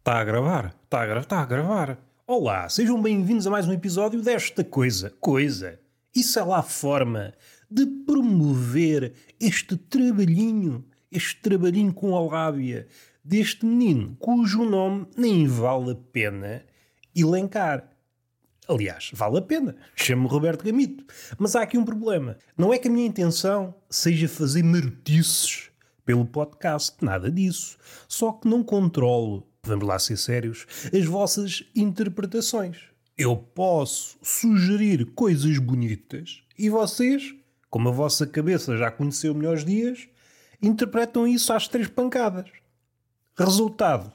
[0.00, 0.74] Está a gravar?
[0.84, 1.98] Está a, gra tá a gravar.
[2.26, 5.10] Olá, sejam bem-vindos a mais um episódio desta coisa.
[5.20, 5.78] Coisa.
[6.16, 7.34] Isso é lá a forma
[7.70, 12.88] de promover este trabalhinho, este trabalhinho com a lábia
[13.22, 16.64] deste menino cujo nome nem vale a pena
[17.14, 17.86] elencar.
[18.66, 19.76] Aliás, vale a pena.
[19.94, 21.04] Chamo-me Roberto Gamito.
[21.36, 22.38] Mas há aqui um problema.
[22.56, 25.70] Não é que a minha intenção seja fazer marotices
[26.06, 27.76] pelo podcast, nada disso.
[28.08, 32.78] Só que não controlo, vamos lá ser sérios, as vossas interpretações.
[33.16, 37.34] Eu posso sugerir coisas bonitas e vocês,
[37.68, 40.08] como a vossa cabeça já conheceu melhores dias,
[40.62, 42.50] interpretam isso às três pancadas.
[43.36, 44.12] Resultado: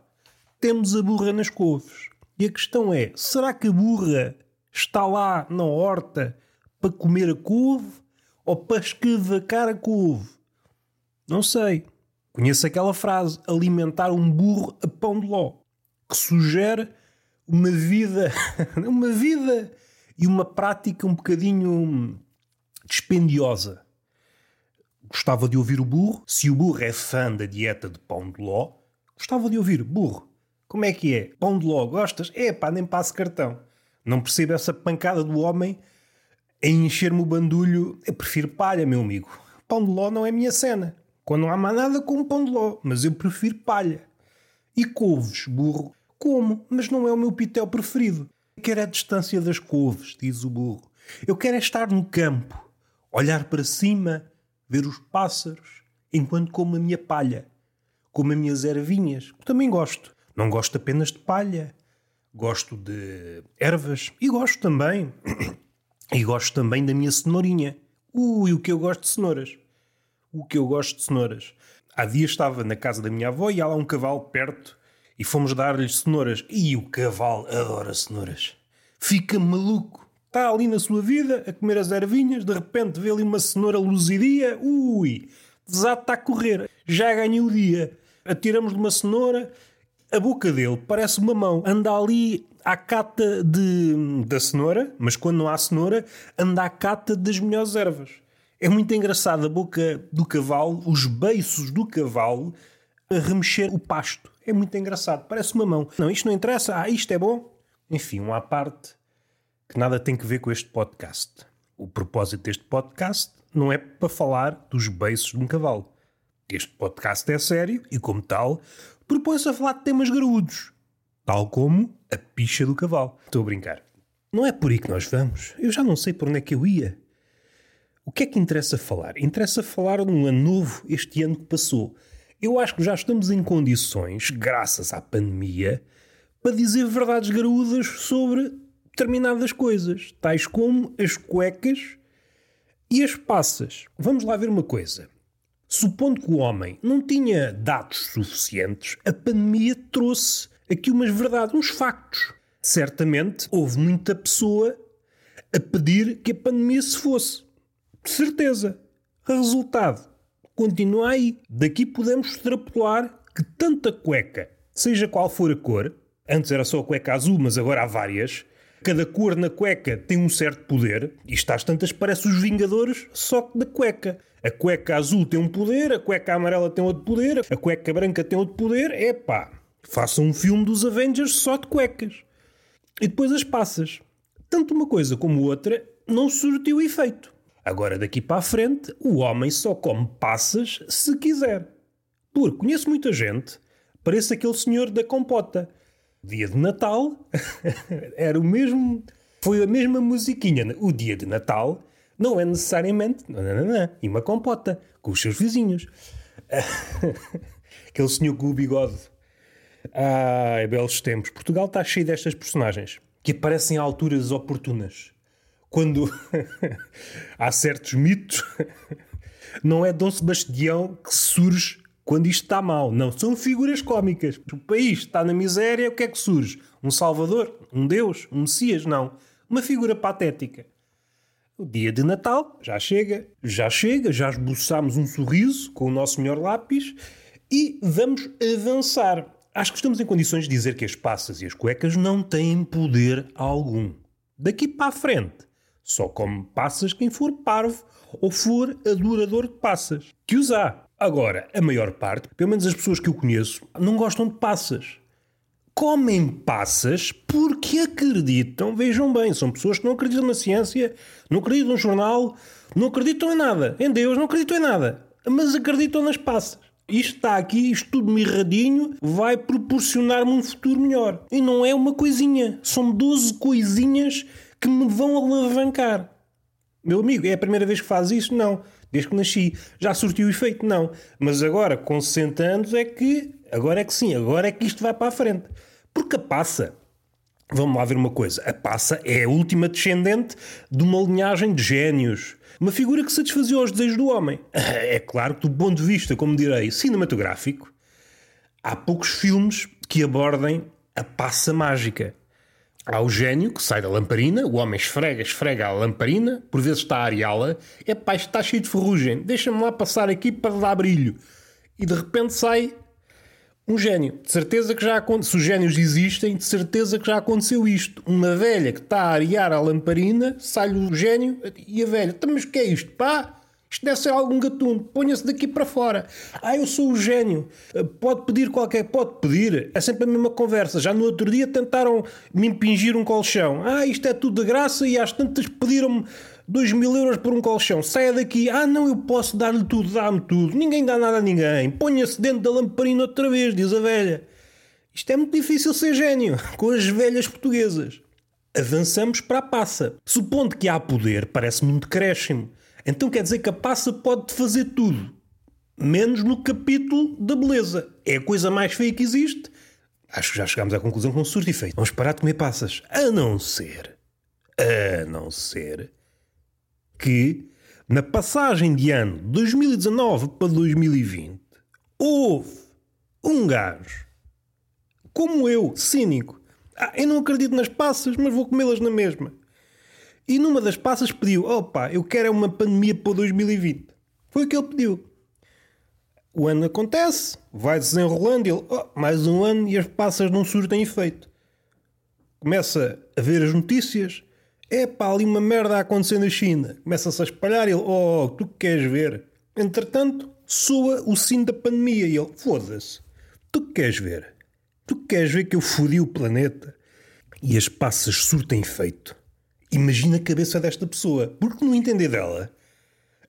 [0.59, 2.09] temos a burra nas couves.
[2.39, 4.35] E a questão é: será que a burra
[4.71, 6.37] está lá na horta
[6.81, 7.91] para comer a couve
[8.43, 10.27] ou para escavacar a couve?
[11.27, 11.85] Não sei.
[12.35, 15.53] Conheço aquela frase: alimentar um burro a pão de ló,
[16.09, 16.89] que sugere
[17.47, 18.29] uma vida,
[18.75, 19.71] uma vida
[20.19, 22.19] e uma prática um bocadinho
[22.85, 23.85] dispendiosa.
[25.07, 26.23] Gostava de ouvir o burro.
[26.27, 28.73] Se o burro é fã da dieta de pão de ló,
[29.17, 30.29] gostava de ouvir burro.
[30.67, 31.31] Como é que é?
[31.39, 32.33] Pão de ló, gostas?
[32.35, 33.61] É pá, nem passo cartão.
[34.03, 35.79] Não percebo essa pancada do homem
[36.61, 37.97] em encher-me o bandulho.
[38.05, 39.29] Eu prefiro palha, meu amigo.
[39.69, 40.97] Pão de ló não é minha cena.
[41.25, 42.77] Quando não há mais nada, como pão de ló.
[42.83, 44.07] Mas eu prefiro palha.
[44.77, 45.93] E couves, burro?
[46.17, 48.29] Como, mas não é o meu pitel preferido.
[48.61, 50.89] Quero a distância das couves, diz o burro.
[51.27, 52.69] Eu quero é estar no campo,
[53.11, 54.31] olhar para cima,
[54.69, 57.47] ver os pássaros, enquanto como a minha palha,
[58.11, 60.15] como as minhas ervinhas, que também gosto.
[60.35, 61.75] Não gosto apenas de palha
[62.35, 65.13] gosto de ervas e gosto também.
[66.11, 67.77] e gosto também da minha cenourinha.
[68.13, 69.57] Ui, o que eu gosto de cenouras.
[70.35, 71.53] O que eu gosto de cenouras.
[71.95, 74.77] Há dias estava na casa da minha avó e há lá um cavalo perto
[75.17, 76.43] e fomos dar-lhe cenouras.
[76.49, 78.55] E o cavalo adora cenouras.
[78.99, 80.05] Fica maluco.
[80.27, 83.79] Está ali na sua vida a comer as ervinhas, de repente vê ali uma cenoura
[83.79, 84.59] luzidia.
[84.61, 85.29] Ui,
[85.65, 86.69] desata a correr.
[86.85, 87.97] Já ganhei o dia.
[88.25, 89.53] Atiramos de uma cenoura
[90.11, 91.63] a boca dele parece uma mão.
[91.65, 96.05] Anda ali à cata de, da cenoura, mas quando não há cenoura,
[96.37, 98.09] anda à cata das melhores ervas.
[98.65, 102.51] É muito engraçado a boca do cavalo, os beiços do cavalo
[103.11, 104.31] a remexer o pasto.
[104.43, 105.87] É muito engraçado, parece uma mão.
[105.99, 107.55] Não, isto não interessa, ah, isto é bom.
[107.91, 108.95] Enfim, uma parte
[109.69, 111.45] que nada tem que ver com este podcast.
[111.77, 115.93] O propósito deste podcast não é para falar dos beiços de um cavalo.
[116.51, 118.59] Este podcast é sério e, como tal,
[119.07, 120.73] propõe-se a falar de temas graúdos,
[121.23, 123.15] tal como a picha do cavalo.
[123.27, 123.83] Estou a brincar.
[124.33, 125.53] Não é por aí que nós vamos.
[125.59, 127.04] Eu já não sei por onde é que eu ia.
[128.07, 129.17] O que é que interessa falar?
[129.17, 131.95] Interessa falar de um ano novo, este ano que passou.
[132.39, 135.81] Eu acho que já estamos em condições, graças à pandemia,
[136.39, 138.53] para dizer verdades graúdas sobre
[138.91, 141.97] determinadas coisas, tais como as cuecas
[142.91, 143.85] e as passas.
[143.97, 145.09] Vamos lá ver uma coisa.
[145.67, 151.69] Supondo que o homem não tinha dados suficientes, a pandemia trouxe aqui umas verdades, uns
[151.69, 152.31] factos.
[152.61, 154.77] Certamente houve muita pessoa
[155.51, 157.44] a pedir que a pandemia se fosse.
[158.05, 158.79] Certeza.
[159.25, 160.07] Resultado:
[160.55, 161.39] continua aí.
[161.49, 165.93] Daqui podemos extrapolar que tanta cueca, seja qual for a cor,
[166.29, 168.45] antes era só a cueca azul, mas agora há várias,
[168.81, 173.41] cada cor na cueca tem um certo poder, isto às tantas parece os Vingadores, só
[173.41, 174.19] que da cueca.
[174.43, 178.23] A cueca azul tem um poder, a cueca amarela tem outro poder, a cueca branca
[178.23, 178.91] tem outro poder.
[178.91, 179.51] Epá,
[179.81, 182.23] façam um filme dos Avengers só de cuecas.
[183.01, 183.99] E depois as passas.
[184.47, 187.34] Tanto uma coisa como outra não surtiu efeito.
[187.65, 191.67] Agora daqui para a frente, o homem só come passas se quiser.
[192.31, 193.59] Porque conheço muita gente,
[194.03, 195.67] parece aquele senhor da compota.
[196.23, 197.17] Dia de Natal
[198.15, 199.03] era o mesmo,
[199.41, 200.75] foi a mesma musiquinha.
[200.79, 201.81] O dia de Natal
[202.19, 205.87] não é necessariamente não, não, não, e uma compota com os seus vizinhos.
[207.89, 209.09] Aquele senhor com o bigode.
[209.91, 211.31] Ai, belos tempos.
[211.31, 215.14] Portugal está cheio destas personagens que aparecem a alturas oportunas.
[215.69, 216.11] Quando
[217.37, 218.43] há certos mitos,
[219.63, 222.91] não é Dom Sebastião que surge quando isto está mal.
[222.91, 224.39] Não, são figuras cómicas.
[224.51, 226.61] O país está na miséria, o que é que surge?
[226.81, 227.59] Um Salvador?
[227.73, 228.27] Um Deus?
[228.31, 228.85] Um Messias?
[228.85, 229.17] Não.
[229.49, 230.65] Uma figura patética.
[231.57, 236.19] O dia de Natal já chega, já chega, já esboçámos um sorriso com o nosso
[236.19, 236.93] melhor lápis
[237.49, 239.25] e vamos avançar.
[239.53, 242.65] Acho que estamos em condições de dizer que as passas e as cuecas não têm
[242.65, 243.93] poder algum.
[244.37, 245.47] Daqui para a frente,
[245.85, 247.83] só come passas quem for parvo
[248.19, 250.07] ou for adorador de passas.
[250.25, 250.89] Que usar.
[250.99, 254.97] Agora, a maior parte, pelo menos as pessoas que eu conheço, não gostam de passas.
[255.75, 260.95] comem passas porque acreditam, vejam bem, são pessoas que não acreditam na ciência,
[261.29, 262.35] não acreditam no jornal,
[262.75, 266.57] não acreditam em nada, em Deus, não acreditam em nada, mas acreditam nas passas.
[266.87, 271.25] Isto está aqui, isto tudo mirradinho, vai proporcionar-me um futuro melhor.
[271.31, 274.25] E não é uma coisinha, são 12 coisinhas
[274.65, 276.09] que me vão alavancar.
[276.83, 278.33] Meu amigo, é a primeira vez que faz isso?
[278.33, 278.63] Não.
[278.91, 279.55] Desde que nasci.
[279.79, 280.65] Já surtiu efeito?
[280.65, 280.91] Não.
[281.19, 283.35] Mas agora, com 60 anos, é que.
[283.51, 285.45] Agora é que sim, agora é que isto vai para a frente.
[285.93, 286.73] Porque a passa.
[287.51, 288.41] Vamos lá ver uma coisa.
[288.43, 290.35] A passa é a última descendente
[290.71, 292.35] de uma linhagem de génios.
[292.59, 294.39] Uma figura que satisfazia os desejos do homem.
[294.53, 297.71] É claro que, do ponto de vista, como direi, cinematográfico,
[298.63, 300.63] há poucos filmes que abordem
[300.95, 302.15] a passa mágica.
[302.85, 306.79] Há o gênio que sai da lamparina, o homem esfrega, esfrega a lamparina, por vezes
[306.79, 310.75] está a areá-la, é pá, está cheio de ferrugem, deixa-me lá passar aqui para dar
[310.75, 311.15] brilho.
[311.79, 312.73] E de repente sai
[313.67, 314.19] um gênio.
[314.23, 315.31] De certeza que já aconteceu.
[315.31, 318.03] Se os génios existem, de certeza que já aconteceu isto.
[318.05, 322.11] Uma velha que está a arear a lamparina, sai-lhe o gênio e a velha.
[322.11, 322.91] Então, mas o que é isto?
[322.91, 323.35] Pá,
[323.69, 324.79] isto deve ser algum gatuno.
[324.79, 326.07] Ponha-se daqui para fora.
[326.41, 327.47] Ah, eu sou o gênio.
[327.99, 328.83] Pode pedir qualquer.
[328.85, 329.71] Pode pedir.
[329.73, 330.79] É sempre a mesma conversa.
[330.79, 333.63] Já no outro dia tentaram me impingir um colchão.
[333.65, 336.05] Ah, isto é tudo de graça e às tantas pediram-me
[336.47, 340.21] 2 mil euros por um colchão, saia daqui, ah não, eu posso dar-lhe tudo, dá-me
[340.21, 344.27] tudo, ninguém dá nada a ninguém, ponha-se dentro da lamparina outra vez, diz a velha.
[344.93, 347.99] Isto é muito difícil ser gênio, com as velhas portuguesas.
[348.57, 349.95] Avançamos para a passa.
[350.05, 352.49] Supondo que há poder, parece-me um decréscimo.
[352.85, 355.11] Então quer dizer que a passa pode fazer tudo,
[355.77, 357.89] menos no capítulo da beleza.
[358.05, 359.51] É a coisa mais feia que existe.
[360.07, 361.75] Acho que já chegámos à conclusão com surto efeito.
[361.75, 362.83] Vamos parar de comer passas.
[362.89, 363.97] A não ser,
[364.57, 365.91] a não ser
[366.97, 367.49] que,
[367.89, 371.41] na passagem de ano 2019 para 2020,
[371.97, 372.65] houve
[373.23, 374.05] um gajo,
[375.11, 376.39] como eu, cínico,
[376.77, 379.33] ah, eu não acredito nas passas, mas vou comê-las na mesma.
[380.27, 383.87] E numa das passas pediu: opa, eu quero é uma pandemia para 2020.
[384.29, 385.03] Foi o que ele pediu.
[386.33, 390.81] O ano acontece, vai desenrolando, ele, oh, mais um ano e as passas não surtem
[390.81, 391.29] efeito.
[392.39, 394.21] Começa a ver as notícias,
[394.69, 396.75] é pá, ali uma merda a acontecer na China.
[396.83, 399.23] Começa-se a espalhar ele, oh, tu que queres ver?
[399.55, 402.99] Entretanto, soa o sino da pandemia e ele, foda-se,
[403.49, 404.33] tu que queres ver?
[404.85, 406.75] Tu que queres ver que eu fodi o planeta?
[407.41, 409.15] E as passas surtem efeito.
[409.75, 412.49] Imagina a cabeça desta pessoa, porque no entender dela,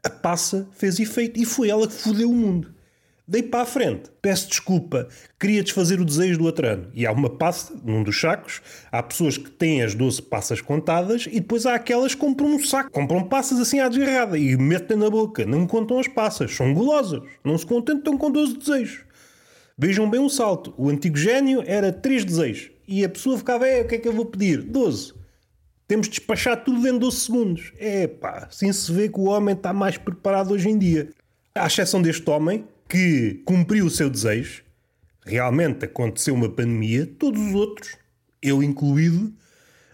[0.02, 2.76] a passa fez efeito e foi ela que fodeu o mundo
[3.28, 4.10] dei para a frente.
[4.22, 5.08] Peço desculpa,
[5.38, 6.88] queria desfazer o desejo do outro ano.
[6.94, 11.26] E há uma passa num dos sacos, há pessoas que têm as 12 passas contadas
[11.26, 14.96] e depois há aquelas que compram um saco, compram passas assim à desgarrada e metem
[14.96, 15.44] na boca.
[15.44, 19.00] Não contam as passas, são golosas, não se contentam com 12 desejos.
[19.76, 20.72] Vejam bem um salto.
[20.76, 24.08] O antigo gênio era 3 desejos e a pessoa ficava, é, o que é que
[24.08, 24.62] eu vou pedir?
[24.62, 25.14] 12.
[25.88, 27.73] Temos de despachar tudo dentro de 12 segundos.
[27.79, 31.11] É pá, assim se vê que o homem está mais preparado hoje em dia.
[31.55, 34.62] À exceção deste homem, que cumpriu o seu desejo,
[35.25, 37.97] realmente aconteceu uma pandemia, todos os outros,
[38.43, 39.33] eu incluído,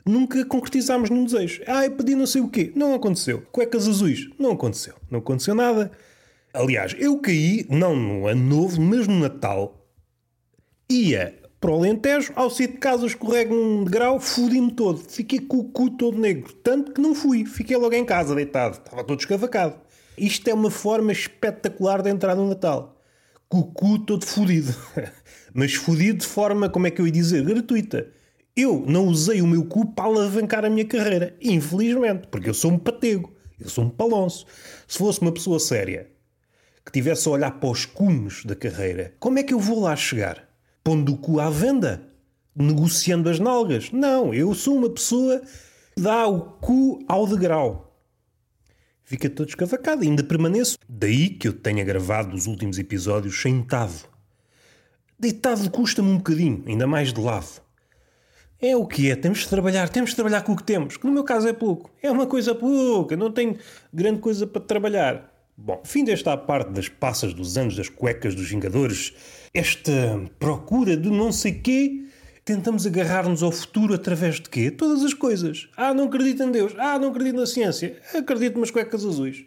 [0.05, 1.63] nunca concretizámos nenhum desejo.
[1.67, 2.73] Ah, eu pedi não sei o quê.
[2.75, 3.43] Não aconteceu.
[3.53, 4.29] Cuecas azuis.
[4.39, 4.95] Não aconteceu.
[5.11, 5.91] Não aconteceu nada.
[6.53, 9.87] Aliás, eu caí, não no ano novo, mas no Natal,
[10.91, 14.99] ia para o Alentejo, ao sair de casa escorrego um degrau, fodi-me todo.
[14.99, 16.53] Fiquei com o cu todo negro.
[16.55, 17.47] Tanto que não fui.
[17.47, 18.79] Fiquei logo em casa, deitado.
[18.79, 19.77] Estava todo escavacado.
[20.19, 23.01] Isto é uma forma espetacular de entrar no Natal.
[23.49, 24.75] Com o cu todo fodido.
[25.55, 28.09] Mas fodido de forma, como é que eu ia dizer, gratuita.
[28.57, 31.37] Eu não usei o meu cu para alavancar a minha carreira.
[31.41, 33.33] Infelizmente, porque eu sou um patego.
[33.61, 34.47] Eu sou um palonço.
[34.89, 36.11] Se fosse uma pessoa séria,
[36.85, 39.95] que tivesse a olhar para os cumes da carreira, como é que eu vou lá
[39.95, 40.52] chegar?
[40.83, 42.09] Pondo o cu à venda?
[42.55, 43.91] Negociando as nalgas?
[43.91, 45.41] Não, eu sou uma pessoa
[45.95, 47.93] que dá o cu ao degrau
[49.13, 50.03] fica todo escavacado.
[50.03, 50.79] Ainda permaneço.
[50.89, 54.09] Daí que eu tenha gravado os últimos episódios sentado.
[55.19, 57.61] Deitado custa-me um bocadinho, ainda mais de lado.
[58.61, 61.07] É o que é, temos de trabalhar, temos de trabalhar com o que temos, que
[61.07, 61.91] no meu caso é pouco.
[62.03, 63.57] É uma coisa pouca, não tenho
[63.93, 65.32] grande coisa para trabalhar.
[65.57, 69.13] Bom, fim desta parte das passas dos anos das cuecas dos Vingadores,
[69.53, 69.93] esta
[70.39, 72.07] procura de não sei quê,
[72.45, 74.71] tentamos agarrar-nos ao futuro através de quê?
[74.71, 75.69] Todas as coisas.
[75.77, 76.75] Ah, não acredito em Deus.
[76.79, 78.01] Ah, não acredito na ciência.
[78.15, 79.45] Acredito nas cuecas azuis.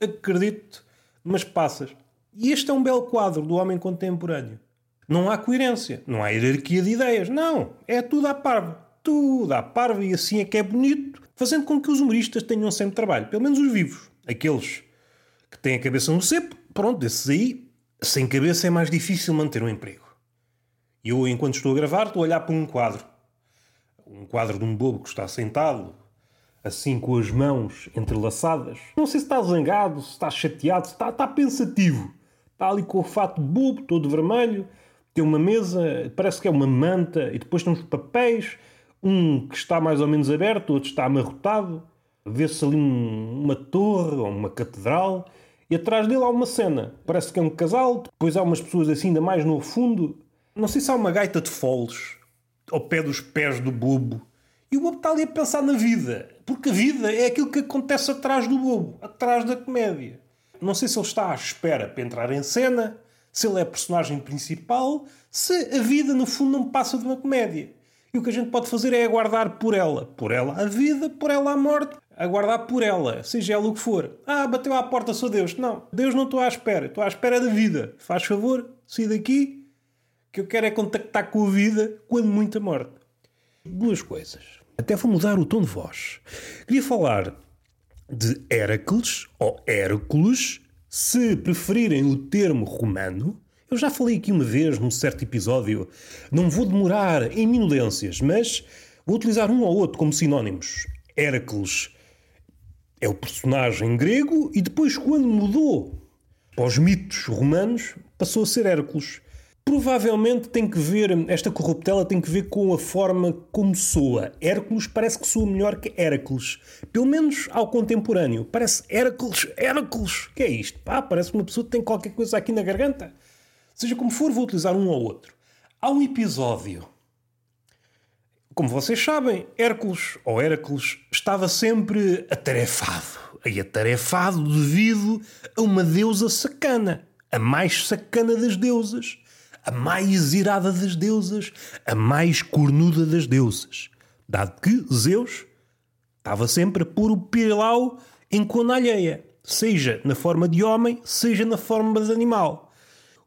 [0.00, 0.84] Acredito
[1.24, 1.90] nas passas.
[2.34, 4.58] E este é um belo quadro do homem contemporâneo.
[5.06, 7.28] Não há coerência, não há hierarquia de ideias.
[7.28, 8.88] Não, é tudo à parva.
[9.02, 12.70] Tudo à parva e assim é que é bonito, fazendo com que os humoristas tenham
[12.70, 13.26] sempre trabalho.
[13.26, 14.10] Pelo menos os vivos.
[14.26, 14.82] Aqueles
[15.52, 17.68] que têm a cabeça no cepo, pronto, esses aí,
[18.00, 20.06] sem cabeça é mais difícil manter um emprego.
[21.04, 23.04] E eu, enquanto estou a gravar, estou a olhar para um quadro.
[24.06, 25.94] Um quadro de um bobo que está sentado,
[26.64, 28.78] assim com as mãos entrelaçadas.
[28.96, 32.14] Não sei se está zangado, se está chateado, se está, está pensativo.
[32.52, 34.66] Está ali com o fato bobo, todo vermelho.
[35.12, 38.56] Tem uma mesa, parece que é uma manta, e depois tem uns papéis.
[39.02, 41.82] Um que está mais ou menos aberto, outro está amarrotado.
[42.24, 45.26] Vê-se ali um, uma torre ou uma catedral.
[45.72, 46.92] E atrás dele há uma cena.
[47.06, 48.02] Parece que é um casal.
[48.02, 50.18] Depois há umas pessoas assim ainda mais no fundo.
[50.54, 52.18] Não sei se há uma gaita de foles
[52.70, 54.20] ao pé dos pés do bobo.
[54.70, 56.28] E o bobo está ali a pensar na vida.
[56.44, 60.20] Porque a vida é aquilo que acontece atrás do bobo, atrás da comédia.
[60.60, 62.98] Não sei se ele está à espera para entrar em cena,
[63.32, 67.16] se ele é a personagem principal, se a vida no fundo não passa de uma
[67.16, 67.72] comédia.
[68.12, 70.04] E o que a gente pode fazer é aguardar por ela.
[70.04, 71.96] Por ela a vida, por ela a morte.
[72.16, 74.18] Aguardar por ela, seja ela o que for.
[74.26, 75.56] Ah, bateu à porta, sou Deus.
[75.56, 76.86] Não, Deus não estou à espera.
[76.86, 77.94] Estou à espera da vida.
[77.98, 79.66] Faz favor, saí daqui,
[80.30, 82.92] que eu quero é contactar com a vida quando muita morte.
[83.64, 84.42] Duas coisas.
[84.76, 86.20] Até vou mudar o tom de voz.
[86.66, 87.34] Queria falar
[88.10, 93.40] de Hércules, ou Hércules, se preferirem o termo romano.
[93.70, 95.88] Eu já falei aqui uma vez, num certo episódio.
[96.30, 98.64] Não vou demorar em minudências, mas
[99.06, 100.86] vou utilizar um ou outro como sinónimos.
[101.16, 101.94] Hércules
[103.02, 106.00] é o personagem grego e depois, quando mudou
[106.54, 109.20] para os mitos romanos, passou a ser Hércules.
[109.64, 114.32] Provavelmente tem que ver, esta corruptela tem que ver com a forma como soa.
[114.40, 116.60] Hércules parece que soa melhor que Hércules.
[116.92, 118.44] Pelo menos ao contemporâneo.
[118.44, 120.28] Parece Hércules, Hércules.
[120.34, 120.78] que é isto?
[120.80, 123.12] Pá, parece uma pessoa que tem qualquer coisa aqui na garganta.
[123.74, 125.34] Seja como for, vou utilizar um ou outro.
[125.80, 126.86] Há um episódio.
[128.54, 133.20] Como vocês sabem, Hércules, ou Hércules, estava sempre atarefado.
[133.44, 135.20] E atarefado devido
[135.56, 137.06] a uma deusa sacana.
[137.30, 139.18] A mais sacana das deusas
[139.64, 141.52] a mais irada das deusas,
[141.86, 143.90] a mais cornuda das deusas,
[144.28, 145.46] dado que Zeus
[146.18, 147.98] estava sempre a pôr o pilau
[148.30, 152.72] em cona alheia, seja na forma de homem, seja na forma de animal.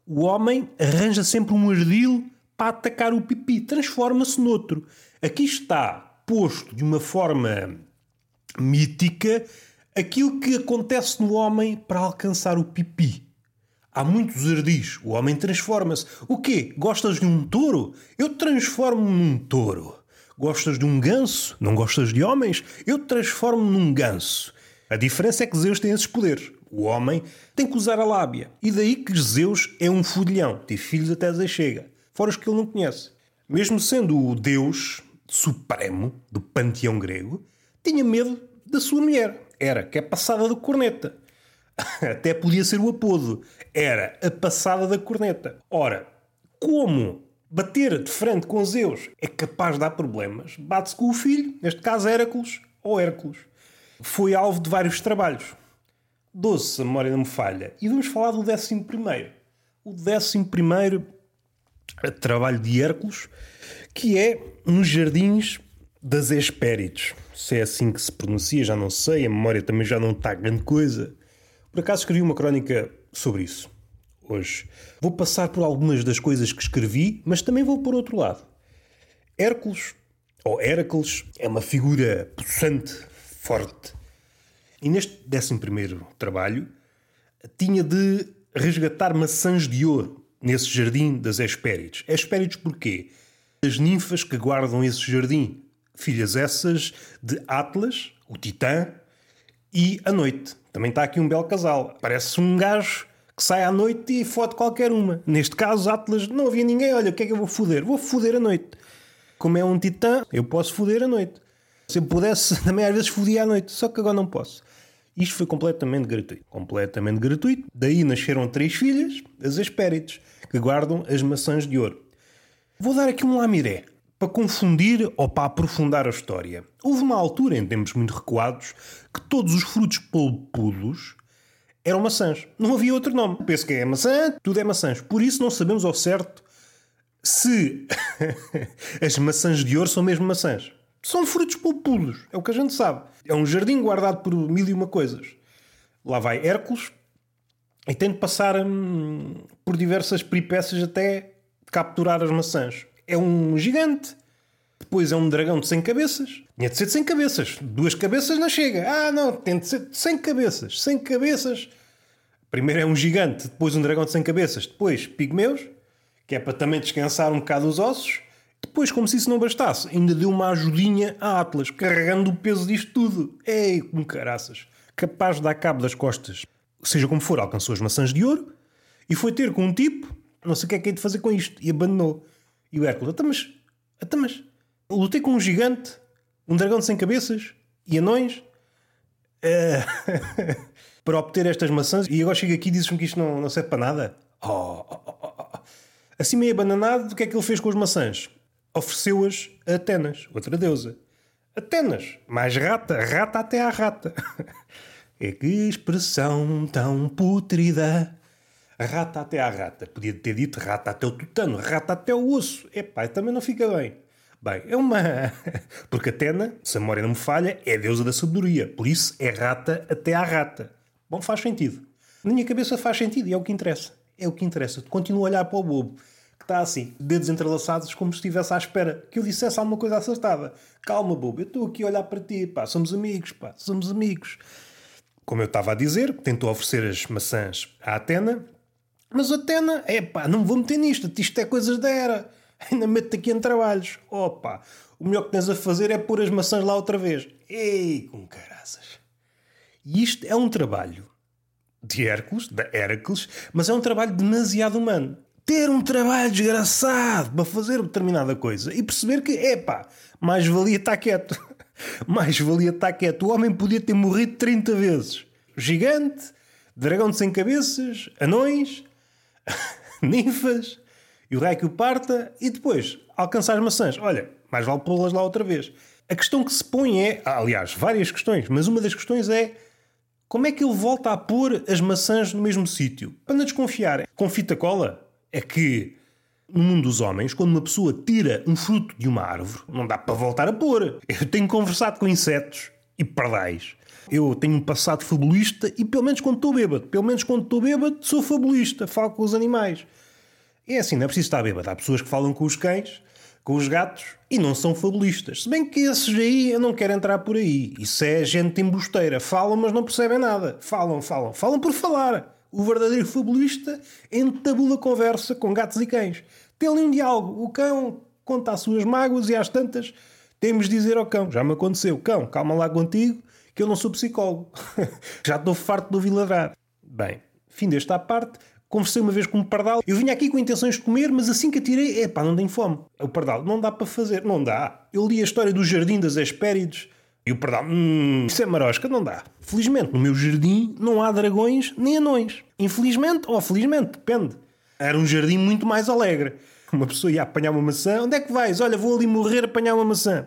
[0.06, 4.86] O homem arranja sempre um ardil para atacar o pipi, transforma-se noutro.
[5.22, 5.92] Aqui está
[6.26, 7.80] posto de uma forma
[8.58, 9.44] mítica
[9.96, 13.26] aquilo que acontece no homem para alcançar o pipi.
[13.90, 15.00] Há muitos ardis.
[15.02, 16.04] O homem transforma-se.
[16.28, 16.74] O quê?
[16.76, 17.94] Gostas de um touro?
[18.18, 19.96] Eu transformo-me num touro.
[20.38, 21.56] Gostas de um ganso?
[21.58, 22.62] Não gostas de homens?
[22.86, 24.52] Eu transformo-me num ganso.
[24.90, 26.52] A diferença é que Zeus tem esses poderes.
[26.70, 27.22] O homem
[27.54, 28.50] tem que usar a lábia.
[28.62, 30.58] E daí que Zeus é um fudilhão.
[30.58, 31.90] Tem filhos até Zeus chega.
[32.12, 33.12] Fora os que ele não conhece.
[33.48, 37.44] Mesmo sendo o deus supremo do panteão grego,
[37.82, 39.46] tinha medo da sua mulher.
[39.58, 41.16] Era que é passada do corneta.
[42.02, 43.42] Até podia ser o apodo.
[43.72, 45.58] Era a passada da corneta.
[45.70, 46.06] Ora,
[46.60, 51.54] como bater de frente com Zeus é capaz de dar problemas, bate-se com o filho,
[51.62, 53.38] neste caso Hércules ou Hércules.
[54.00, 55.54] Foi alvo de vários trabalhos.
[56.32, 57.74] Doce, a memória não me falha.
[57.80, 59.32] E vamos falar do décimo primeiro.
[59.82, 61.06] O décimo primeiro
[62.20, 63.28] trabalho de Hércules,
[63.96, 65.58] que é nos jardins
[66.02, 67.14] das Hespérides.
[67.34, 70.34] Se é assim que se pronuncia, já não sei, a memória também já não está
[70.34, 71.16] grande coisa.
[71.72, 73.70] Por acaso escrevi uma crónica sobre isso,
[74.28, 74.68] hoje.
[75.00, 78.46] Vou passar por algumas das coisas que escrevi, mas também vou por outro lado.
[79.38, 79.94] Hércules,
[80.44, 82.92] ou Hércules, é uma figura possante,
[83.40, 83.94] forte.
[84.82, 86.68] E neste 11 trabalho,
[87.56, 92.04] tinha de resgatar maçãs de ouro nesse jardim das Hespérides.
[92.06, 93.10] Hespérides porquê?
[93.66, 95.62] As ninfas que guardam esse jardim.
[95.94, 98.88] Filhas essas de Atlas, o Titã,
[99.74, 100.54] e a noite.
[100.72, 101.96] Também está aqui um belo casal.
[102.00, 103.06] Parece um gajo
[103.36, 105.20] que sai à noite e fode qualquer uma.
[105.26, 106.94] Neste caso, Atlas, não havia ninguém.
[106.94, 107.84] Olha, o que é que eu vou foder?
[107.84, 108.70] Vou foder a noite.
[109.36, 111.34] Como é um titã, eu posso foder a noite.
[111.88, 113.72] Se eu pudesse, também às vezes fodia à noite.
[113.72, 114.62] Só que agora não posso.
[115.16, 116.44] Isto foi completamente gratuito.
[116.48, 117.64] Completamente gratuito.
[117.74, 120.20] Daí nasceram três filhas, as Hespérides,
[120.50, 122.05] que guardam as maçãs de ouro.
[122.78, 123.86] Vou dar aqui um lamiré
[124.18, 126.62] para confundir ou para aprofundar a história.
[126.82, 128.74] Houve uma altura, em tempos muito recuados,
[129.12, 131.16] que todos os frutos polpudos
[131.82, 132.46] eram maçãs.
[132.58, 133.38] Não havia outro nome.
[133.46, 135.00] Penso que é maçã, tudo é maçãs.
[135.00, 136.44] Por isso não sabemos ao certo
[137.22, 137.86] se
[139.00, 140.70] as maçãs de ouro são mesmo maçãs.
[141.02, 143.04] São frutos polpudos, é o que a gente sabe.
[143.24, 145.28] É um jardim guardado por mil e uma coisas.
[146.04, 146.92] Lá vai Hércules
[147.88, 151.35] e tem de passar hum, por diversas peripécias até
[151.70, 154.16] capturar as maçãs é um gigante.
[154.78, 156.42] Depois é um dragão de 100 cabeças.
[156.56, 157.58] Tinha de ser de 100 cabeças.
[157.60, 158.84] Duas cabeças não chega.
[158.88, 160.82] Ah, não, tem de ser de 100 cabeças.
[160.82, 161.68] 100 cabeças.
[162.50, 165.66] Primeiro é um gigante, depois um dragão de 100 cabeças, depois pigmeus,
[166.26, 168.20] que é para também descansar um bocado os ossos.
[168.62, 172.66] Depois, como se isso não bastasse, ainda deu uma ajudinha a Atlas, carregando o peso
[172.66, 173.38] disto tudo.
[173.44, 174.66] Ei, com caraças.
[174.94, 176.46] Capaz de dar cabo das costas.
[176.82, 178.52] Seja como for, alcançou as maçãs de ouro
[179.08, 180.15] e foi ter com um tipo,
[180.46, 182.24] não sei o que é que é de fazer com isto, e abandonou.
[182.72, 183.48] E o Hércules, até mas,
[184.00, 184.42] até mas,
[184.90, 185.98] lutei com um gigante,
[186.46, 187.54] um dragão 100 cabeças
[187.86, 188.42] e anões
[189.44, 190.66] uh,
[191.04, 193.68] para obter estas maçãs e agora chega aqui e dizes-me que isto não, não serve
[193.68, 194.16] para nada.
[194.42, 195.58] Oh, oh, oh, oh.
[196.18, 198.30] Assim meio abananado, o que é que ele fez com as maçãs?
[198.74, 200.96] Ofereceu-as a Atenas, outra deusa.
[201.54, 204.14] Atenas, mais rata, rata até à rata.
[205.18, 208.15] é que expressão tão putrida.
[208.78, 209.86] Rata até à rata.
[209.86, 212.68] Podia ter dito rata até o tutano, rata até o osso.
[212.74, 213.96] Epá, também não fica bem.
[214.40, 215.32] Bem, é uma.
[215.88, 218.68] Porque Atena, se a memória não me falha, é deusa da sabedoria.
[218.68, 220.70] Por isso é rata até à rata.
[221.08, 221.80] Bom, faz sentido.
[222.22, 223.92] Na minha cabeça faz sentido e é o que interessa.
[224.18, 224.82] É o que interessa.
[224.82, 225.96] Continuo a olhar para o bobo,
[226.38, 229.96] que está assim, dedos entrelaçados, como se estivesse à espera que eu dissesse alguma coisa
[229.96, 230.52] acertada.
[230.82, 234.38] Calma, bobo, eu estou aqui a olhar para ti, pá, somos amigos, pá, somos amigos.
[235.24, 238.44] Como eu estava a dizer, tentou oferecer as maçãs à Atena,
[239.12, 242.30] mas Atena, é pá, não me vou meter nisto, isto é coisas da era.
[242.70, 243.98] Ainda meto-te aqui em trabalhos.
[244.10, 244.62] Opa,
[244.98, 247.28] o melhor que tens a fazer é pôr as maçãs lá outra vez.
[247.48, 248.98] Ei, com caraças.
[249.84, 251.06] E isto é um trabalho
[251.82, 255.16] de Hércules, da Hércules, mas é um trabalho demasiado humano.
[255.44, 259.86] Ter um trabalho desgraçado para fazer determinada coisa e perceber que, epá,
[260.20, 261.40] mais valia estar quieto.
[262.04, 263.26] mais valia estar quieto.
[263.26, 265.24] O homem podia ter morrido 30 vezes.
[265.56, 266.32] Gigante,
[266.76, 268.82] dragão de 100 cabeças, anões,
[270.02, 270.78] ninfas,
[271.30, 273.98] e o raio que o parta, e depois alcançar as maçãs.
[273.98, 275.72] Olha, mais vale pô-las lá outra vez.
[276.08, 279.54] A questão que se põe é, aliás, várias questões, mas uma das questões é
[280.28, 283.14] como é que ele volta a pôr as maçãs no mesmo sítio?
[283.24, 284.06] Para não desconfiar.
[284.14, 285.08] Com fita cola?
[285.32, 285.96] É que
[286.48, 289.98] no mundo dos homens, quando uma pessoa tira um fruto de uma árvore, não dá
[289.98, 291.00] para voltar a pôr.
[291.08, 293.74] Eu tenho conversado com insetos e pardais.
[294.10, 297.60] Eu tenho um passado fabulista e pelo menos quando estou bêbado, pelo menos quando estou
[297.60, 299.86] bêbado, sou fabulista, falo com os animais.
[300.68, 301.68] É assim, não é preciso estar bêbado.
[301.70, 303.02] Há pessoas que falam com os cães
[303.46, 305.44] com os gatos e não são fabulistas.
[305.44, 307.74] Se bem que esses aí eu não quero entrar por aí.
[307.78, 309.20] Isso é gente embusteira.
[309.20, 310.58] Falam, mas não percebem nada.
[310.60, 311.32] Falam, falam.
[311.32, 312.36] Falam por falar.
[312.50, 313.80] O verdadeiro fabulista
[314.10, 316.24] entabula conversa com gatos e cães.
[316.58, 317.44] Tem ali um diálogo.
[317.44, 319.94] O cão conta as suas mágoas e às tantas
[320.40, 323.22] temos de dizer ao cão: Já me aconteceu, cão, calma lá contigo,
[323.54, 324.50] que eu não sou psicólogo.
[325.26, 326.56] Já estou farto de ouvir ladrar.
[326.82, 328.38] Bem, fim desta parte.
[328.68, 329.80] Conversei uma vez com um pardal.
[329.86, 332.48] Eu vinha aqui com intenções de comer, mas assim que atirei, é pá, não tenho
[332.48, 332.78] fome.
[333.00, 334.24] O pardal, não dá para fazer.
[334.24, 334.88] Não dá.
[334.92, 336.88] Eu li a história do jardim das Hespérides
[337.26, 339.24] e o pardal, hum, isso é marosca, não dá.
[339.40, 342.44] Felizmente, no meu jardim não há dragões nem anões.
[342.56, 344.36] Infelizmente ou felizmente, depende.
[344.78, 346.34] Era um jardim muito mais alegre.
[346.76, 348.02] Uma pessoa ia apanhar uma maçã.
[348.02, 348.60] Onde é que vais?
[348.60, 350.26] Olha, vou ali morrer apanhar uma maçã.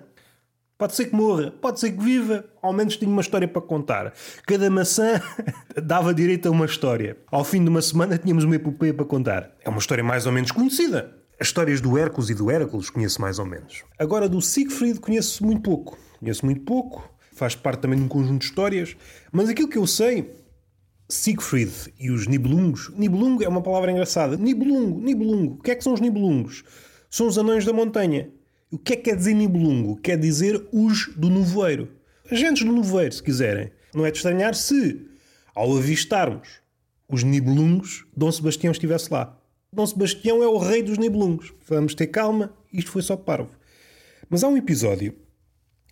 [0.79, 4.13] Pode ser que morra, pode ser que viva, ao menos tinha uma história para contar.
[4.47, 5.21] Cada maçã
[5.83, 7.17] dava direito a uma história.
[7.29, 9.51] Ao fim de uma semana tínhamos uma epopeia para contar.
[9.63, 11.13] É uma história mais ou menos conhecida.
[11.37, 13.83] As histórias do Hércules e do Hércules conheço mais ou menos.
[13.99, 15.97] Agora do Siegfried conheço muito pouco.
[16.17, 18.95] Conheço muito pouco, faz parte também de um conjunto de histórias,
[19.33, 20.33] mas aquilo que eu sei,
[21.09, 22.91] Siegfried e os Nibelungos.
[22.95, 24.37] Nibelungo é uma palavra engraçada.
[24.37, 25.55] Nibelungo, Nibelungo.
[25.55, 26.63] O que é que são os Nibelungos?
[27.09, 28.29] São os anões da montanha.
[28.71, 29.97] O que é que quer dizer Nibelungo?
[29.97, 31.89] Quer dizer os do nevoeiro.
[32.31, 33.71] Agentes do nevoeiro, se quiserem.
[33.95, 35.07] Não é de estranhar se,
[35.55, 36.47] ao avistarmos
[37.09, 39.35] os Nibelungos, Dom Sebastião estivesse lá.
[39.73, 41.51] Dom Sebastião é o rei dos Nibelungos.
[41.67, 43.49] Vamos ter calma, isto foi só parvo.
[44.29, 45.15] Mas há um episódio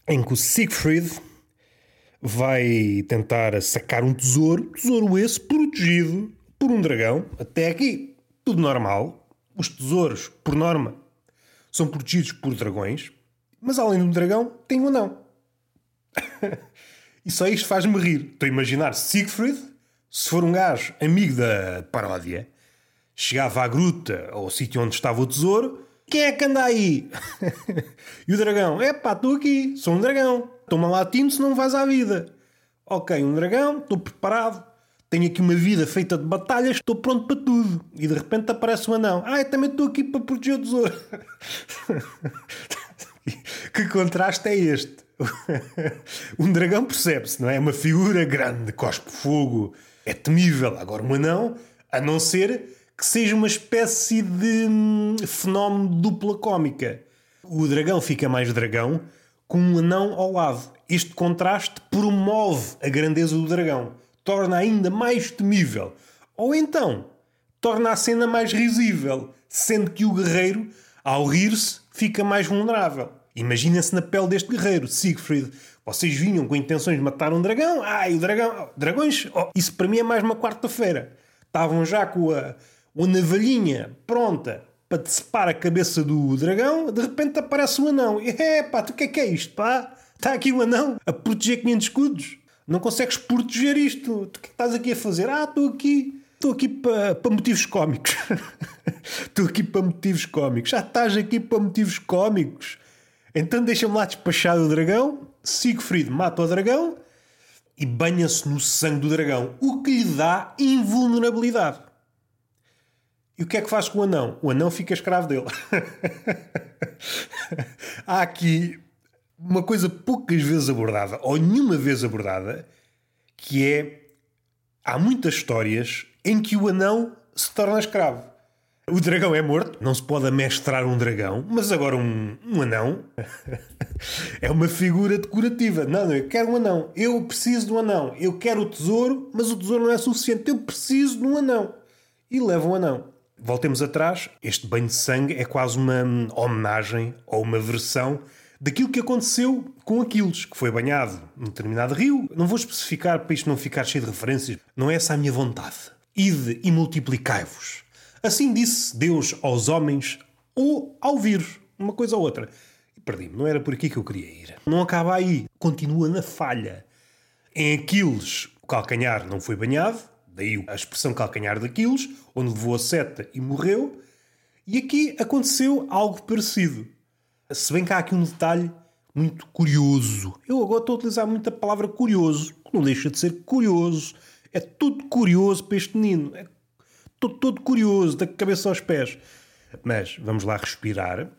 [0.08, 1.10] em que o Siegfried
[2.22, 7.26] vai tentar sacar um tesouro, tesouro esse protegido por um dragão.
[7.40, 9.28] Até aqui, tudo normal.
[9.56, 10.96] Os tesouros, por norma,
[11.72, 13.12] são protegidos por dragões,
[13.60, 15.18] mas além do dragão, tem um anão.
[17.26, 18.32] e só isto faz-me rir.
[18.34, 19.58] Estou a imaginar Siegfried,
[20.10, 22.48] se for um gajo amigo da paródia,
[23.16, 25.86] chegava à gruta ou ao sítio onde estava o tesouro.
[26.06, 27.10] Quem é que anda aí?
[28.28, 28.82] e o dragão?
[28.82, 30.57] É pá, estou aqui, sou um dragão.
[30.70, 32.28] Toma latino se não vais à vida.
[32.86, 34.64] Ok, um dragão, estou preparado
[35.10, 37.84] tenho aqui uma vida feita de batalhas, estou pronto para tudo.
[37.96, 39.24] E de repente aparece um anão.
[39.26, 40.94] Ah, eu também estou aqui para proteger o tesouro.
[43.74, 44.98] que contraste é este?
[46.38, 47.56] um dragão percebe-se, não é?
[47.56, 49.74] É uma figura grande, cospe fogo,
[50.06, 50.78] é temível.
[50.78, 51.56] Agora, um anão,
[51.92, 57.02] a não ser que seja uma espécie de hum, fenómeno dupla cómica.
[57.44, 59.00] O dragão fica mais dragão
[59.48, 60.72] com um anão ao lado.
[60.90, 63.94] Este contraste promove a grandeza do dragão
[64.28, 65.96] torna ainda mais temível.
[66.36, 67.06] Ou então,
[67.62, 70.68] torna a cena mais risível, sendo que o guerreiro,
[71.02, 73.10] ao rir-se, fica mais vulnerável.
[73.34, 75.50] Imaginem-se na pele deste guerreiro, Siegfried.
[75.86, 77.82] Vocês vinham com intenções de matar um dragão?
[77.82, 78.70] Ai, o dragão.
[78.76, 79.30] Dragões?
[79.34, 81.14] Oh, isso para mim é mais uma quarta-feira.
[81.46, 86.92] Estavam já com a, a navalhinha pronta para decepar a cabeça do dragão.
[86.92, 88.22] De repente aparece um anão.
[88.22, 89.94] E é pá, tu o que é que é isto, pá?
[90.16, 92.38] Está aqui um anão a proteger 500 escudos.
[92.68, 94.28] Não consegues proteger isto.
[94.28, 95.30] Tu o que é estás aqui a fazer?
[95.30, 96.22] Ah, estou aqui.
[96.34, 98.16] Estou aqui para, para motivos cómicos.
[99.26, 100.70] Estou aqui para motivos cómicos.
[100.70, 102.78] Já estás aqui para motivos cómicos.
[103.34, 105.28] Então deixa-me lá despachar o dragão.
[105.44, 106.98] Siegfried mata o dragão
[107.78, 111.80] e banha-se no sangue do dragão, o que lhe dá invulnerabilidade.
[113.38, 114.40] E o que é que faz com o anão?
[114.42, 115.46] O anão fica escravo dele.
[118.06, 118.80] Há aqui
[119.38, 122.68] uma coisa poucas vezes abordada, ou nenhuma vez abordada,
[123.36, 124.08] que é
[124.84, 128.24] há muitas histórias em que o anão se torna escravo.
[128.90, 133.04] O dragão é morto, não se pode amestrar um dragão, mas agora um, um anão
[134.42, 135.84] é uma figura decorativa.
[135.84, 139.30] Não, não, eu quero um anão, eu preciso de um anão, eu quero o tesouro,
[139.34, 141.76] mas o tesouro não é suficiente, eu preciso de um anão.
[142.32, 143.17] E leva um anão.
[143.40, 146.04] Voltemos atrás, este banho de sangue é quase uma
[146.36, 148.20] homenagem ou uma versão
[148.60, 152.28] daquilo que aconteceu com Aquiles, que foi banhado num determinado rio.
[152.36, 155.32] Não vou especificar para isto não ficar cheio de referências, não é essa a minha
[155.32, 155.76] vontade.
[156.16, 157.88] Ide e multiplicai-vos
[158.28, 160.20] Assim disse Deus aos homens
[160.56, 162.50] ou ao vírus, uma coisa ou outra.
[162.96, 164.56] E perdi-me, não era por aqui que eu queria ir.
[164.66, 166.86] Não acaba aí, continua na falha.
[167.56, 170.00] Em Aquiles, o calcanhar não foi banhado,
[170.38, 174.00] daí a expressão calcanhar de Aquiles, onde levou a seta e morreu.
[174.66, 176.88] E aqui aconteceu algo parecido.
[177.52, 178.72] Se bem que há aqui um detalhe
[179.16, 180.40] muito curioso.
[180.48, 184.14] Eu agora estou a utilizar muito a palavra curioso, que não deixa de ser curioso.
[184.54, 186.36] É tudo curioso para este menino.
[186.36, 186.46] É
[187.16, 189.18] Estou todo curioso, da cabeça aos pés.
[189.84, 191.32] Mas vamos lá respirar.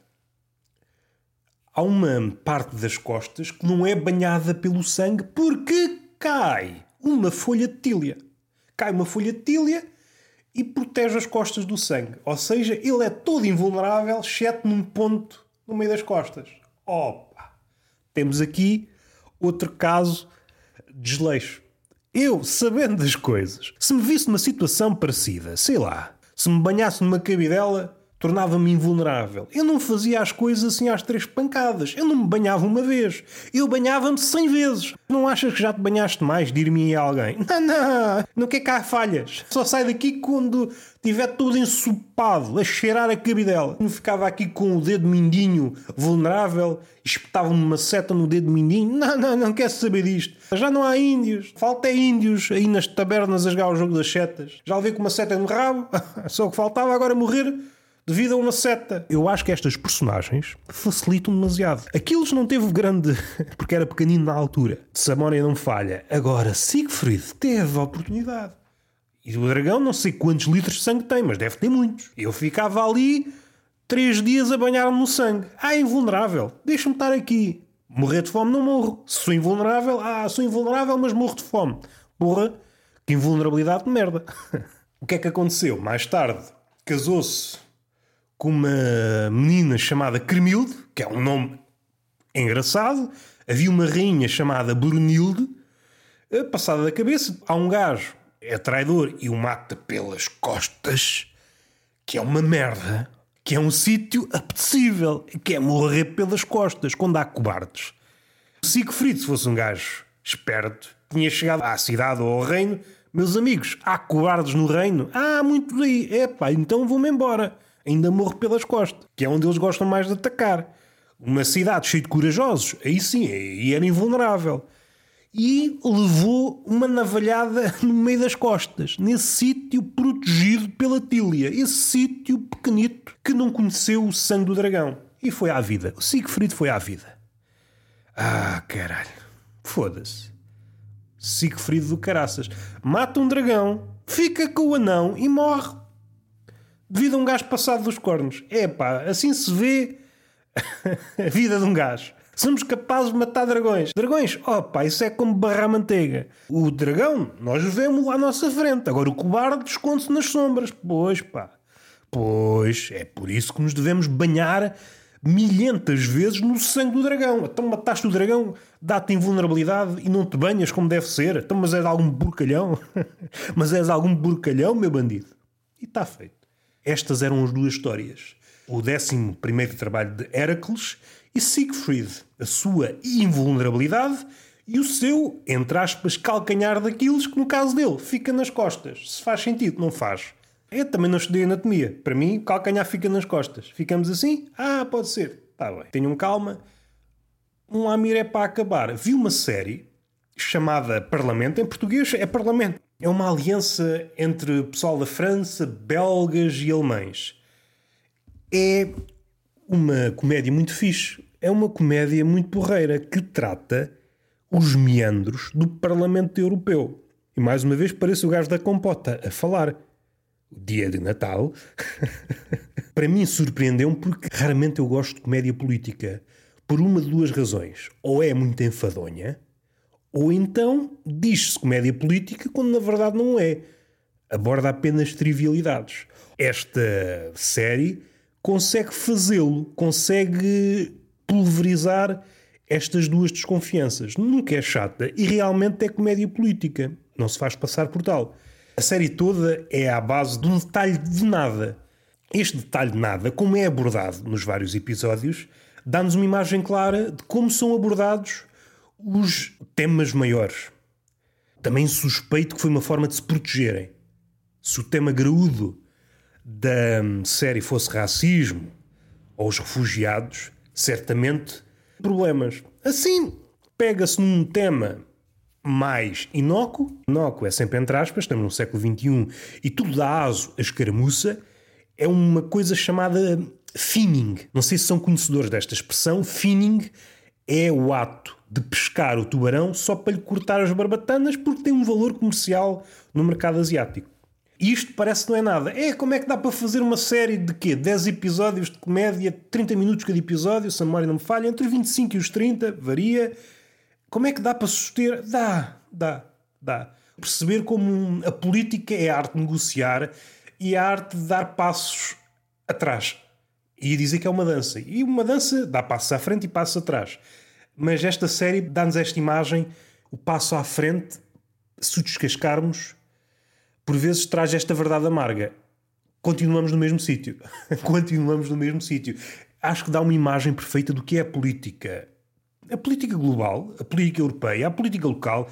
[1.73, 7.69] Há uma parte das costas que não é banhada pelo sangue porque cai uma folha
[7.69, 8.19] de tília.
[8.79, 9.85] Cai uma folha de tília
[10.55, 12.15] e protege as costas do sangue.
[12.25, 16.49] Ou seja, ele é todo invulnerável, exceto num ponto no meio das costas.
[16.87, 17.53] Opa!
[18.15, 18.89] Temos aqui
[19.41, 20.29] outro caso
[20.89, 21.61] de desleixo.
[22.15, 27.03] Eu, sabendo das coisas, se me visse numa situação parecida, sei lá, se me banhasse
[27.03, 29.47] numa cabidela, tornava-me invulnerável.
[29.55, 31.95] Eu não fazia as coisas assim às três pancadas.
[31.97, 33.23] Eu não me banhava uma vez.
[33.55, 34.95] Eu banhava-me cem vezes.
[35.09, 36.51] Não achas que já te banhaste mais?
[36.51, 37.39] Dir-me a alguém.
[37.49, 38.25] Não, não.
[38.37, 39.45] Não quer cá falhas.
[39.51, 43.77] Só sai daqui quando estiver todo ensopado, a cheirar a cabidela.
[43.81, 48.93] Não ficava aqui com o dedo mindinho vulnerável, espetava-me uma seta no dedo mindinho.
[48.93, 50.35] Não, não, não quer saber disto.
[50.57, 51.53] Já não há índios.
[51.57, 54.61] Falta é índios aí nas tabernas a jogar o jogo das setas.
[54.65, 55.89] Já levei com uma seta no rabo.
[56.29, 57.55] Só o que faltava agora morrer
[58.09, 59.05] devido a uma seta.
[59.11, 61.87] Eu acho que estas personagens facilitam demasiado.
[61.95, 63.13] Aquiles não teve grande.
[63.59, 64.81] porque era pequenino na altura.
[64.95, 66.07] Se não falha.
[66.11, 68.55] Agora, Siegfried teve a oportunidade.
[69.25, 72.11] E o dragão não sei quantos litros de sangue tem, mas deve ter muitos.
[72.17, 73.31] Eu ficava ali
[73.87, 75.47] três dias a banhar-me no sangue.
[75.61, 76.51] Ah, invulnerável.
[76.65, 77.63] Deixa-me estar aqui.
[77.91, 79.03] Morrer de fome não morro.
[79.05, 81.77] Sou invulnerável, ah, sou invulnerável, mas morro de fome.
[82.19, 82.55] Porra,
[83.07, 84.25] que invulnerabilidade de merda.
[84.99, 85.79] o que é que aconteceu?
[85.79, 86.45] Mais tarde,
[86.87, 87.68] casou-se
[88.39, 91.59] com uma menina chamada Cremilde, que é um nome
[92.33, 93.11] engraçado.
[93.49, 95.49] Havia uma rainha chamada Brunilde.
[96.31, 101.27] Eh, passada da cabeça, há um gajo, é traidor e o mata pelas costas,
[102.07, 103.11] que é uma merda,
[103.43, 107.93] que é um sítio apetecível, que é morrer pelas costas, quando há cobardes.
[108.63, 112.79] Siegfried, se fosse um gajo esperto, tinha chegado à cidade ou ao reino.
[113.13, 115.11] Meus amigos, há cobardes no reino?
[115.13, 116.13] Ah, muito daí.
[116.13, 117.57] Epá, então vou-me embora
[117.89, 120.75] ainda morre pelas costas, que é onde eles gostam mais de atacar.
[121.19, 124.65] Uma cidade cheia de corajosos, aí sim, aí era invulnerável.
[125.35, 132.39] E levou uma navalhada no meio das costas, nesse sítio protegido pela Tília, esse sítio
[132.39, 134.99] pequenito que não conheceu o sangue do dragão.
[135.23, 135.93] E foi à vida.
[135.97, 137.19] O Siegfried foi à vida.
[138.17, 139.09] Ah, caralho.
[139.65, 140.31] Foda-se.
[141.19, 142.49] Siegfried do caraças.
[142.83, 145.78] Mata um dragão, fica com o anão e morre
[146.89, 148.45] devido a um gajo passado dos cornos.
[148.51, 149.99] É pá, assim se vê
[151.19, 152.13] a vida de um gajo.
[152.35, 153.91] Somos capazes de matar dragões.
[153.97, 156.29] Dragões, oh pá, isso é como barrar manteiga.
[156.49, 158.89] O dragão, nós vemos lá à nossa frente.
[158.89, 160.71] Agora o cobarde esconde-se nas sombras.
[160.71, 161.51] Pois pá.
[162.11, 164.75] Pois, é por isso que nos devemos banhar
[165.23, 167.45] milhentas vezes no sangue do dragão.
[167.45, 171.37] Então mataste o dragão, dá-te invulnerabilidade e não te banhas como deve ser.
[171.37, 172.79] Então, mas és algum burcalhão?
[173.55, 175.27] mas és algum burcalhão, meu bandido?
[175.81, 176.38] E está feito.
[176.85, 178.37] Estas eram as duas histórias.
[178.67, 180.99] O décimo primeiro trabalho de Heracles
[181.35, 184.27] e Siegfried, a sua invulnerabilidade
[184.67, 189.17] e o seu, entre aspas, calcanhar daqueles que, no caso dele, fica nas costas.
[189.17, 190.35] Se faz sentido, não faz.
[190.71, 191.99] Eu também não estudei anatomia.
[192.05, 193.71] Para mim, calcanhar fica nas costas.
[193.71, 194.49] Ficamos assim?
[194.59, 195.45] Ah, pode ser.
[195.53, 195.85] Está bem.
[195.91, 196.59] Tenham calma.
[197.71, 198.95] Um Amir é para acabar.
[198.95, 199.89] Vi uma série
[200.37, 201.61] chamada Parlamento.
[201.61, 202.79] Em português é Parlamento.
[203.01, 207.41] É uma aliança entre pessoal da França, belgas e alemães.
[208.53, 208.89] É
[209.69, 211.25] uma comédia muito fixe.
[211.41, 213.97] É uma comédia muito porreira que trata
[214.51, 217.05] os meandros do Parlamento Europeu.
[217.37, 219.77] E mais uma vez parece o gajo da compota a falar.
[220.51, 221.53] O dia de Natal.
[222.97, 226.21] Para mim surpreendeu-me porque raramente eu gosto de comédia política.
[226.67, 227.91] Por uma de duas razões.
[228.03, 229.39] Ou é muito enfadonha,
[230.13, 233.59] ou então diz-se comédia política quando na verdade não é.
[234.31, 236.07] Aborda apenas trivialidades.
[236.39, 238.03] Esta série
[238.43, 240.95] consegue fazê-lo, consegue
[241.27, 242.23] pulverizar
[242.69, 244.17] estas duas desconfianças.
[244.17, 246.93] Nunca é chata e realmente é comédia política.
[247.17, 248.37] Não se faz passar por tal.
[248.77, 251.77] A série toda é à base de um detalhe de nada.
[252.33, 255.49] Este detalhe de nada, como é abordado nos vários episódios,
[255.85, 258.45] dá-nos uma imagem clara de como são abordados
[258.99, 260.71] os temas maiores.
[261.63, 263.91] Também suspeito que foi uma forma de se protegerem.
[264.63, 265.81] Se o tema graúdo
[266.45, 268.71] da série fosse racismo
[269.37, 271.63] ou os refugiados, certamente
[272.01, 272.63] problemas.
[272.85, 273.39] Assim,
[273.77, 275.05] pega-se num tema
[275.63, 279.29] mais inócuo, inócuo é sempre entre aspas, estamos no século XXI
[279.63, 281.41] e tudo dá aso à escaramuça,
[281.97, 283.43] é uma coisa chamada
[283.75, 284.37] finning.
[284.55, 286.23] Não sei se são conhecedores desta expressão.
[286.23, 286.89] Finning
[287.47, 291.73] é o ato de pescar o tubarão só para lhe cortar as barbatanas porque tem
[291.73, 294.09] um valor comercial no mercado asiático.
[294.59, 295.71] Isto parece que não é nada.
[295.71, 297.77] É, como é que dá para fazer uma série de quê?
[297.77, 301.65] 10 episódios de comédia, 30 minutos cada episódio, se a memória não me falha, entre
[301.65, 303.37] os 25 e os 30, varia.
[304.11, 305.23] Como é que dá para suster?
[305.23, 306.25] Dá, dá,
[306.61, 306.91] dá.
[307.21, 310.11] Perceber como a política é a arte de negociar
[310.59, 312.17] e a arte de dar passos
[312.67, 313.17] atrás.
[313.81, 314.81] E dizer que é uma dança.
[314.81, 317.17] E uma dança dá passos à frente e passos atrás.
[317.81, 319.69] Mas esta série dá-nos esta imagem,
[320.11, 321.21] o passo à frente,
[321.81, 322.97] se o descascarmos,
[323.87, 325.53] por vezes traz esta verdade amarga.
[326.21, 327.37] Continuamos no mesmo sítio.
[327.85, 329.15] Continuamos no mesmo sítio.
[329.63, 332.09] Acho que dá uma imagem perfeita do que é a política.
[332.69, 335.49] A política global, a política europeia, a política local,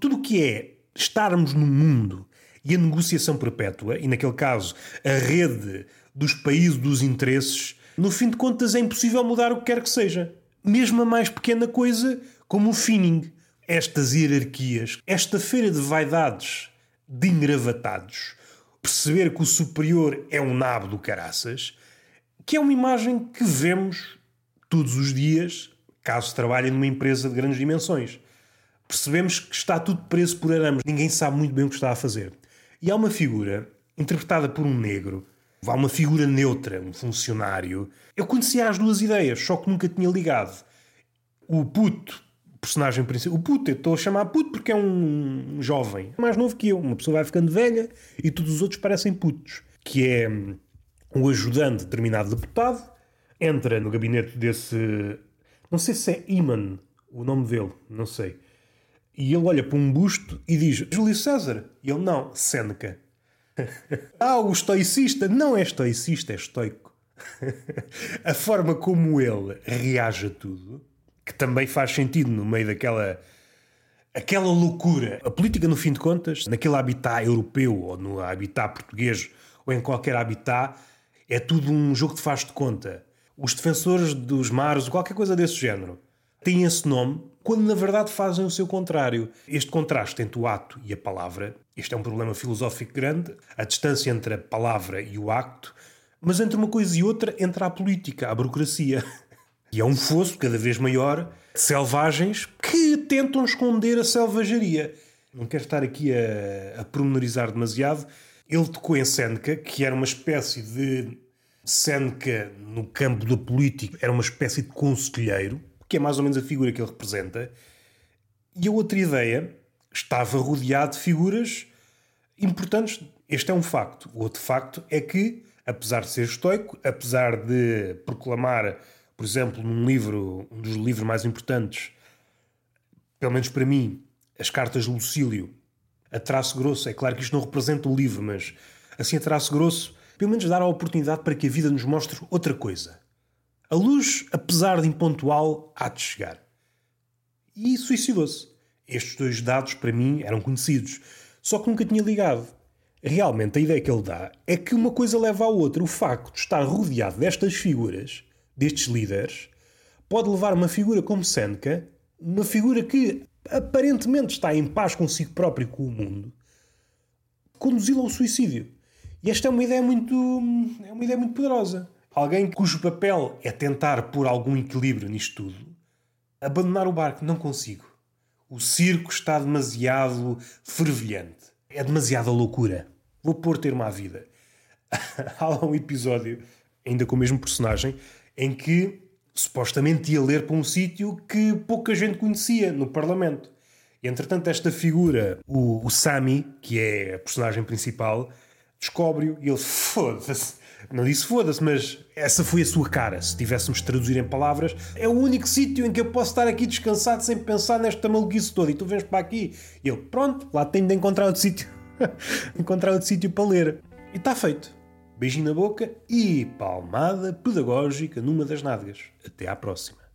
[0.00, 2.26] tudo o que é estarmos no mundo
[2.64, 8.30] e a negociação perpétua, e naquele caso a rede dos países dos interesses, no fim
[8.30, 10.34] de contas é impossível mudar o que quer que seja.
[10.64, 13.32] Mesmo a mais pequena coisa, como o finning.
[13.66, 16.70] Estas hierarquias, esta feira de vaidades
[17.06, 18.34] de engravatados,
[18.80, 21.76] perceber que o superior é um nabo do caraças,
[22.46, 24.18] que é uma imagem que vemos
[24.68, 25.70] todos os dias,
[26.02, 28.18] caso trabalhem numa empresa de grandes dimensões.
[28.86, 31.96] Percebemos que está tudo preso por arames, ninguém sabe muito bem o que está a
[31.96, 32.32] fazer.
[32.80, 35.26] E há uma figura, interpretada por um negro,
[35.66, 37.88] há uma figura neutra, um funcionário.
[38.16, 40.64] Eu conhecia as duas ideias, só que nunca tinha ligado.
[41.46, 42.28] O puto
[42.60, 43.38] personagem principal.
[43.38, 46.78] O puto, eu estou a chamar puto porque é um jovem, mais novo que eu.
[46.78, 47.88] Uma pessoa vai ficando velha
[48.22, 49.62] e todos os outros parecem putos.
[49.84, 52.90] Que é um, ajudante de determinado deputado,
[53.40, 54.76] entra no gabinete desse.
[55.70, 56.78] Não sei se é Iman
[57.10, 58.38] o nome dele, não sei.
[59.16, 61.64] E ele olha para um busto e diz: Júlio César.
[61.82, 62.98] E ele: Não, Seneca.
[64.18, 65.28] ah, o estoicista.
[65.28, 66.94] Não é estoicista, é estoico.
[68.24, 70.80] a forma como ele reage a tudo
[71.28, 73.20] que também faz sentido no meio daquela
[74.14, 75.20] aquela loucura.
[75.22, 79.30] A política, no fim de contas, naquele habitat europeu ou no habitat português
[79.66, 80.78] ou em qualquer habitat,
[81.28, 83.04] é tudo um jogo de faz de conta.
[83.36, 86.00] Os defensores dos mares, qualquer coisa desse género,
[86.42, 89.30] têm esse nome quando na verdade fazem o seu contrário.
[89.48, 93.64] Este contraste entre o ato e a palavra, este é um problema filosófico grande, a
[93.64, 95.74] distância entre a palavra e o acto,
[96.20, 99.02] mas entre uma coisa e outra entra a política, a burocracia.
[99.70, 104.94] E é um fosso cada vez maior de selvagens que tentam esconder a selvageria.
[105.32, 108.06] Não quero estar aqui a, a pormenorizar demasiado.
[108.48, 111.18] Ele tocou em Seneca, que era uma espécie de.
[111.62, 116.36] Seneca, no campo da política, era uma espécie de conselheiro, que é mais ou menos
[116.36, 117.50] a figura que ele representa.
[118.54, 119.56] E a outra ideia
[119.92, 121.66] estava rodeado de figuras
[122.38, 123.00] importantes.
[123.28, 124.10] Este é um facto.
[124.14, 128.78] O outro facto é que, apesar de ser estoico, apesar de proclamar
[129.18, 131.90] por exemplo, num livro, um dos livros mais importantes,
[133.18, 134.04] pelo menos para mim,
[134.38, 135.52] as cartas de Lucílio,
[136.08, 138.54] a traço grosso, é claro que isto não representa o livro, mas
[138.96, 142.20] assim a traço grosso, pelo menos dar a oportunidade para que a vida nos mostre
[142.30, 143.00] outra coisa.
[143.70, 146.42] A luz, apesar de impontual, há de chegar.
[147.54, 148.48] E suicidou-se.
[148.86, 151.00] Estes dois dados, para mim, eram conhecidos,
[151.42, 152.48] só que nunca tinha ligado.
[153.02, 155.82] Realmente, a ideia que ele dá é que uma coisa leva à outra.
[155.82, 158.24] O facto de estar rodeado destas figuras,
[158.56, 159.50] destes líderes,
[160.08, 161.86] pode levar uma figura como Seneca,
[162.18, 166.32] uma figura que aparentemente está em paz consigo próprio e com o mundo,
[167.58, 168.72] conduzi-lo ao suicídio.
[169.22, 170.14] E esta é uma ideia muito,
[170.86, 171.90] é uma ideia muito poderosa.
[172.14, 175.76] Alguém cujo papel é tentar pôr algum equilíbrio nisto tudo,
[176.40, 177.84] abandonar o barco, não consigo.
[178.48, 181.52] O circo está demasiado fervilhante.
[181.68, 182.88] É demasiada loucura.
[183.22, 184.26] Vou pôr termo à vida.
[185.38, 186.42] Há um episódio,
[186.86, 187.96] ainda com o mesmo personagem,
[188.36, 189.02] em que
[189.34, 193.50] supostamente ia ler para um sítio que pouca gente conhecia no Parlamento.
[194.02, 198.30] Entretanto, esta figura, o, o Sami, que é a personagem principal,
[198.78, 200.54] descobre-o e ele foda-se.
[200.92, 203.20] Não disse foda-se, mas essa foi a sua cara.
[203.20, 206.46] Se tivéssemos de traduzir em palavras, é o único sítio em que eu posso estar
[206.46, 208.70] aqui descansado sem pensar nesta maluquice toda.
[208.70, 209.54] E tu vens para aqui.
[209.84, 211.68] E ele, pronto, lá tenho de encontrar outro sítio.
[212.58, 213.82] encontrar outro sítio para ler.
[214.14, 214.76] E está feito.
[215.18, 219.00] Beijinho na boca e palmada pedagógica numa das nádegas.
[219.26, 220.07] Até à próxima.